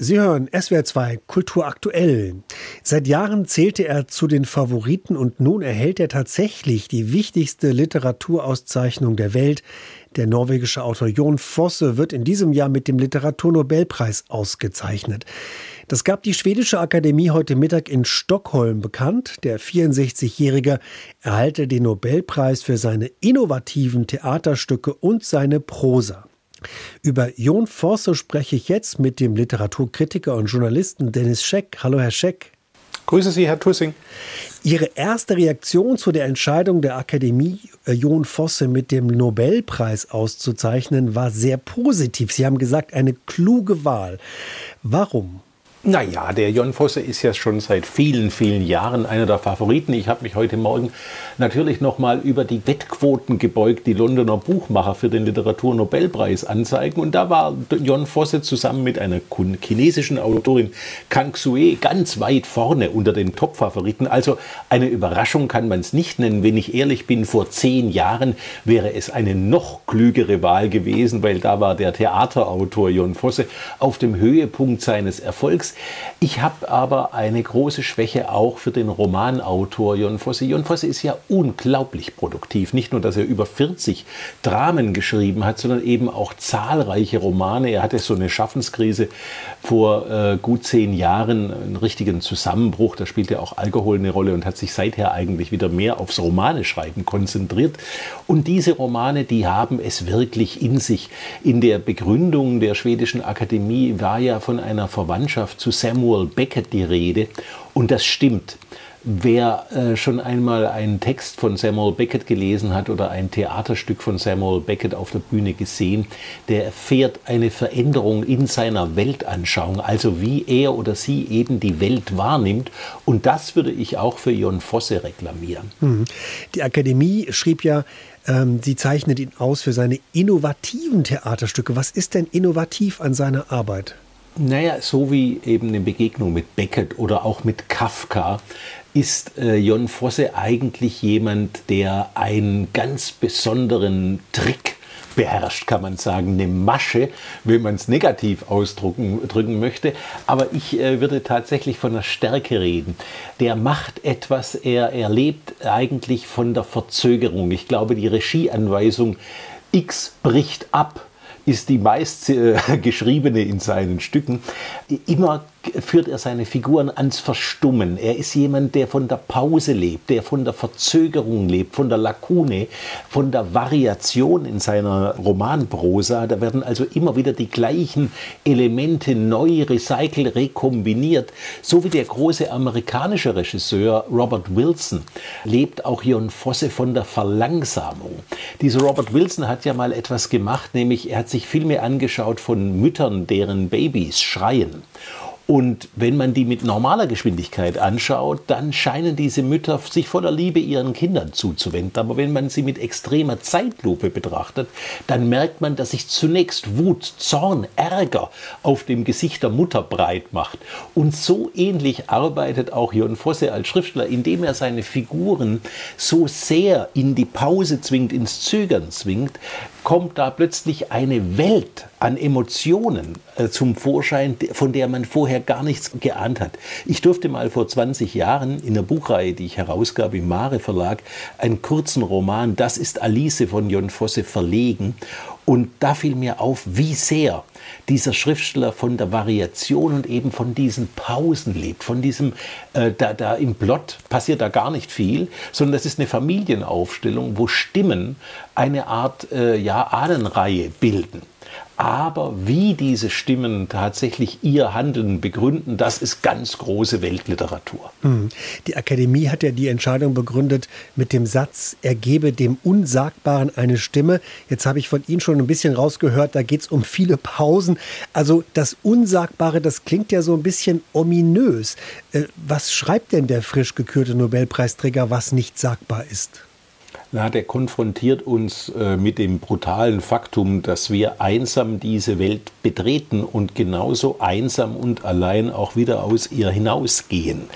[0.00, 2.36] Sie hören SWR 2 Kultur aktuell.
[2.84, 9.16] Seit Jahren zählte er zu den Favoriten und nun erhält er tatsächlich die wichtigste Literaturauszeichnung
[9.16, 9.64] der Welt.
[10.14, 15.24] Der norwegische Autor Jon Fosse wird in diesem Jahr mit dem Literaturnobelpreis ausgezeichnet.
[15.88, 19.38] Das gab die schwedische Akademie heute Mittag in Stockholm bekannt.
[19.42, 20.78] Der 64-Jährige
[21.22, 26.28] erhalte den Nobelpreis für seine innovativen Theaterstücke und seine Prosa.
[27.02, 31.78] Über Jon Forster spreche ich jetzt mit dem Literaturkritiker und Journalisten Dennis Scheck.
[31.82, 32.52] Hallo, Herr Scheck.
[33.06, 33.94] Grüße Sie, Herr Tussing.
[34.64, 41.14] Ihre erste Reaktion zu der Entscheidung der Akademie, äh, Jon Fosse mit dem Nobelpreis auszuzeichnen,
[41.14, 42.32] war sehr positiv.
[42.32, 44.18] Sie haben gesagt, eine kluge Wahl.
[44.82, 45.40] Warum?
[45.84, 49.92] Naja, der Jon Fosse ist ja schon seit vielen, vielen Jahren einer der Favoriten.
[49.92, 50.90] Ich habe mich heute Morgen
[51.38, 57.00] natürlich nochmal über die Wettquoten gebeugt, die Londoner Buchmacher für den Literaturnobelpreis anzeigen.
[57.00, 59.20] Und da war Jon Fosse zusammen mit einer
[59.62, 60.72] chinesischen Autorin
[61.10, 64.08] Kang Xue ganz weit vorne unter den Top-Favoriten.
[64.08, 64.36] Also
[64.68, 66.42] eine Überraschung kann man es nicht nennen.
[66.42, 68.34] Wenn ich ehrlich bin, vor zehn Jahren
[68.64, 73.46] wäre es eine noch klügere Wahl gewesen, weil da war der Theaterautor Jon Fosse
[73.78, 75.67] auf dem Höhepunkt seines Erfolgs.
[75.68, 75.76] Text.
[76.20, 80.44] Ich habe aber eine große Schwäche auch für den Romanautor Jon Fosse.
[80.44, 82.72] Jon Fosse ist ja unglaublich produktiv.
[82.72, 84.04] Nicht nur, dass er über 40
[84.42, 87.70] Dramen geschrieben hat, sondern eben auch zahlreiche Romane.
[87.70, 89.08] Er hatte so eine Schaffenskrise
[89.62, 92.96] vor äh, gut zehn Jahren, einen richtigen Zusammenbruch.
[92.96, 97.04] Da spielte auch Alkohol eine Rolle und hat sich seither eigentlich wieder mehr aufs Romaneschreiben
[97.04, 97.76] konzentriert.
[98.26, 101.10] Und diese Romane, die haben es wirklich in sich.
[101.44, 106.84] In der Begründung der schwedischen Akademie war ja von einer Verwandtschaft zu Samuel Beckett die
[106.84, 107.28] Rede.
[107.74, 108.56] Und das stimmt.
[109.04, 114.18] Wer äh, schon einmal einen Text von Samuel Beckett gelesen hat oder ein Theaterstück von
[114.18, 116.06] Samuel Beckett auf der Bühne gesehen,
[116.48, 122.16] der erfährt eine Veränderung in seiner Weltanschauung, also wie er oder sie eben die Welt
[122.16, 122.72] wahrnimmt.
[123.04, 125.70] Und das würde ich auch für Jon Fosse reklamieren.
[125.80, 126.04] Mhm.
[126.56, 127.84] Die Akademie schrieb ja,
[128.26, 131.76] ähm, sie zeichnet ihn aus für seine innovativen Theaterstücke.
[131.76, 133.94] Was ist denn innovativ an seiner Arbeit?
[134.40, 138.38] Naja, so wie eben eine Begegnung mit Beckett oder auch mit Kafka
[138.94, 144.76] ist äh, Jon Fosse eigentlich jemand, der einen ganz besonderen Trick
[145.16, 147.08] beherrscht, kann man sagen, eine Masche,
[147.42, 149.92] wenn man es negativ ausdrücken drücken möchte.
[150.28, 152.96] Aber ich äh, würde tatsächlich von der Stärke reden.
[153.40, 157.50] Der macht etwas, er, er lebt eigentlich von der Verzögerung.
[157.50, 159.16] Ich glaube, die Regieanweisung
[159.72, 161.07] X bricht ab
[161.48, 162.56] ist die meist äh,
[163.42, 164.40] in seinen Stücken.
[165.06, 165.44] Immer
[165.80, 167.98] führt er seine Figuren ans Verstummen.
[167.98, 171.98] Er ist jemand, der von der Pause lebt, der von der Verzögerung lebt, von der
[171.98, 172.68] Lakune,
[173.08, 176.26] von der Variation in seiner Romanprosa.
[176.26, 178.12] Da werden also immer wieder die gleichen
[178.44, 181.32] Elemente neu recycelt, rekombiniert.
[181.62, 185.02] So wie der große amerikanische Regisseur Robert Wilson
[185.44, 188.20] lebt auch Jon Fosse von der Verlangsamung.
[188.60, 192.80] Dieser Robert Wilson hat ja mal etwas gemacht, nämlich er hat sich Filme angeschaut von
[192.80, 194.82] Müttern, deren Babys schreien.
[195.50, 200.60] Und wenn man die mit normaler Geschwindigkeit anschaut, dann scheinen diese Mütter sich voller Liebe
[200.60, 201.98] ihren Kindern zuzuwenden.
[201.98, 204.68] Aber wenn man sie mit extremer Zeitlupe betrachtet,
[205.06, 208.30] dann merkt man, dass sich zunächst Wut, Zorn, Ärger
[208.62, 210.58] auf dem Gesicht der Mutter breit macht.
[210.94, 215.62] Und so ähnlich arbeitet auch Jon Fosse als Schriftsteller, indem er seine Figuren
[215.96, 219.40] so sehr in die Pause zwingt, ins Zögern zwingt,
[219.88, 225.62] kommt da plötzlich eine Welt an Emotionen äh, zum Vorschein, von der man vorher gar
[225.62, 226.58] nichts geahnt hat.
[226.84, 231.02] Ich durfte mal vor 20 Jahren in der Buchreihe, die ich herausgab im Mare Verlag,
[231.38, 234.94] einen kurzen Roman, Das ist Alice von Jon Fosse verlegen.
[235.48, 237.42] Und da fiel mir auf, wie sehr
[237.88, 242.34] dieser Schriftsteller von der Variation und eben von diesen Pausen lebt, von diesem,
[242.74, 247.38] äh, da, da im Plot passiert da gar nicht viel, sondern das ist eine Familienaufstellung,
[247.38, 248.16] wo Stimmen
[248.54, 251.22] eine Art äh, ja, Ahnenreihe bilden.
[251.78, 257.92] Aber wie diese Stimmen tatsächlich ihr Handeln begründen, das ist ganz große Weltliteratur.
[258.02, 258.30] Hm.
[258.66, 263.78] Die Akademie hat ja die Entscheidung begründet mit dem Satz, er gebe dem Unsagbaren eine
[263.78, 264.20] Stimme.
[264.50, 267.78] Jetzt habe ich von Ihnen schon ein bisschen rausgehört, da geht es um viele Pausen.
[268.12, 271.76] Also das Unsagbare, das klingt ja so ein bisschen ominös.
[272.10, 276.42] Äh, was schreibt denn der frisch gekürte Nobelpreisträger, was nicht sagbar ist?
[277.10, 283.24] Na, der konfrontiert uns äh, mit dem brutalen Faktum, dass wir einsam diese Welt betreten
[283.24, 287.48] und genauso einsam und allein auch wieder aus ihr hinausgehen.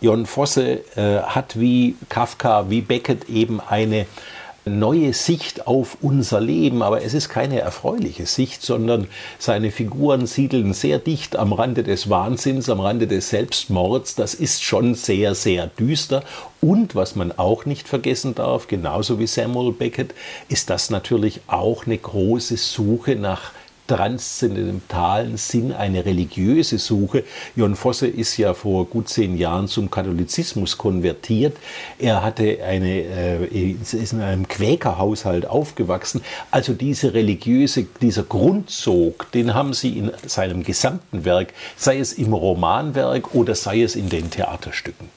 [0.00, 4.06] Jon Fosse äh, hat wie Kafka, wie Beckett eben eine
[4.64, 9.08] neue Sicht auf unser Leben, aber es ist keine erfreuliche Sicht, sondern
[9.38, 14.14] seine Figuren siedeln sehr dicht am Rande des Wahnsinns, am Rande des Selbstmords.
[14.14, 16.22] Das ist schon sehr, sehr düster.
[16.60, 20.14] Und was man auch nicht vergessen darf, genauso wie Samuel Beckett,
[20.48, 23.52] ist das natürlich auch eine große Suche nach
[23.86, 27.24] transzendentalen Sinn eine religiöse Suche.
[27.54, 31.56] Jon Fosse ist ja vor gut zehn Jahren zum Katholizismus konvertiert.
[31.98, 36.22] Er hatte eine, äh, ist in einem Quäkerhaushalt aufgewachsen.
[36.50, 42.32] Also diese religiöse, dieser Grundsog, den haben sie in seinem gesamten Werk, sei es im
[42.32, 45.08] Romanwerk oder sei es in den Theaterstücken.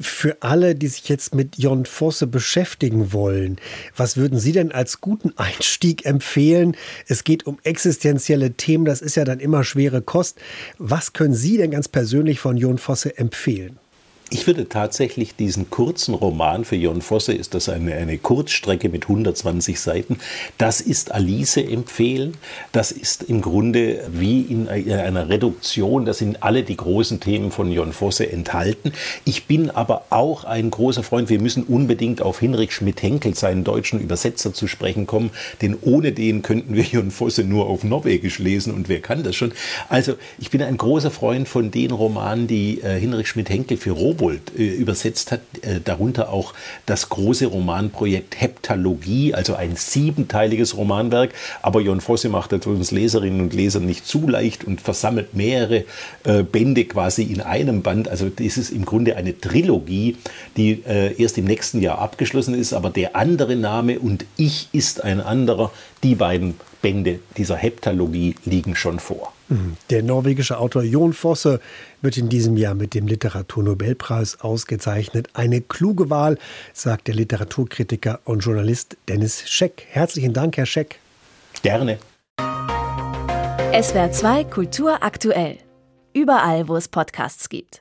[0.00, 3.56] Für alle, die sich jetzt mit Jon Fosse beschäftigen wollen,
[3.96, 6.76] was würden Sie denn als guten Einstieg empfehlen?
[7.08, 10.38] Es geht um existenzielle Themen, das ist ja dann immer schwere Kost.
[10.78, 13.80] Was können Sie denn ganz persönlich von Jon Fosse empfehlen?
[14.30, 19.04] Ich würde tatsächlich diesen kurzen Roman, für Jon Fosse ist das eine, eine Kurzstrecke mit
[19.04, 20.18] 120 Seiten,
[20.58, 22.34] das ist Alice empfehlen.
[22.72, 27.72] Das ist im Grunde wie in einer Reduktion, da sind alle die großen Themen von
[27.72, 28.92] Jon Fosse enthalten.
[29.24, 33.98] Ich bin aber auch ein großer Freund, wir müssen unbedingt auf Hinrich Schmidt-Henkel, seinen deutschen
[33.98, 35.30] Übersetzer, zu sprechen kommen,
[35.62, 39.36] denn ohne den könnten wir Jon Fosse nur auf Norwegisch lesen und wer kann das
[39.36, 39.52] schon?
[39.88, 44.17] Also ich bin ein großer Freund von den Romanen, die äh, Hinrich Schmidt-Henkel für Robo
[44.18, 46.54] Rowold äh, übersetzt hat, äh, darunter auch
[46.86, 51.32] das große Romanprojekt Heptalogie, also ein siebenteiliges Romanwerk.
[51.62, 55.84] Aber Jon Fosse macht das uns Leserinnen und Lesern nicht zu leicht und versammelt mehrere
[56.24, 58.08] äh, Bände quasi in einem Band.
[58.08, 60.16] Also das ist im Grunde eine Trilogie,
[60.56, 65.02] die äh, erst im nächsten Jahr abgeschlossen ist, aber der andere Name und Ich ist
[65.02, 65.70] ein anderer,
[66.02, 69.32] die beiden Bände dieser Heptalogie liegen schon vor.
[69.90, 71.60] Der norwegische Autor Jon Fosse
[72.02, 75.28] wird in diesem Jahr mit dem Literaturnobelpreis ausgezeichnet.
[75.32, 76.38] Eine kluge Wahl,
[76.74, 79.84] sagt der Literaturkritiker und Journalist Dennis Scheck.
[79.88, 80.98] Herzlichen Dank, Herr Scheck.
[81.62, 81.98] Gerne.
[83.80, 85.58] SWR 2 Kultur aktuell.
[86.12, 87.76] Überall, wo es Podcasts gibt.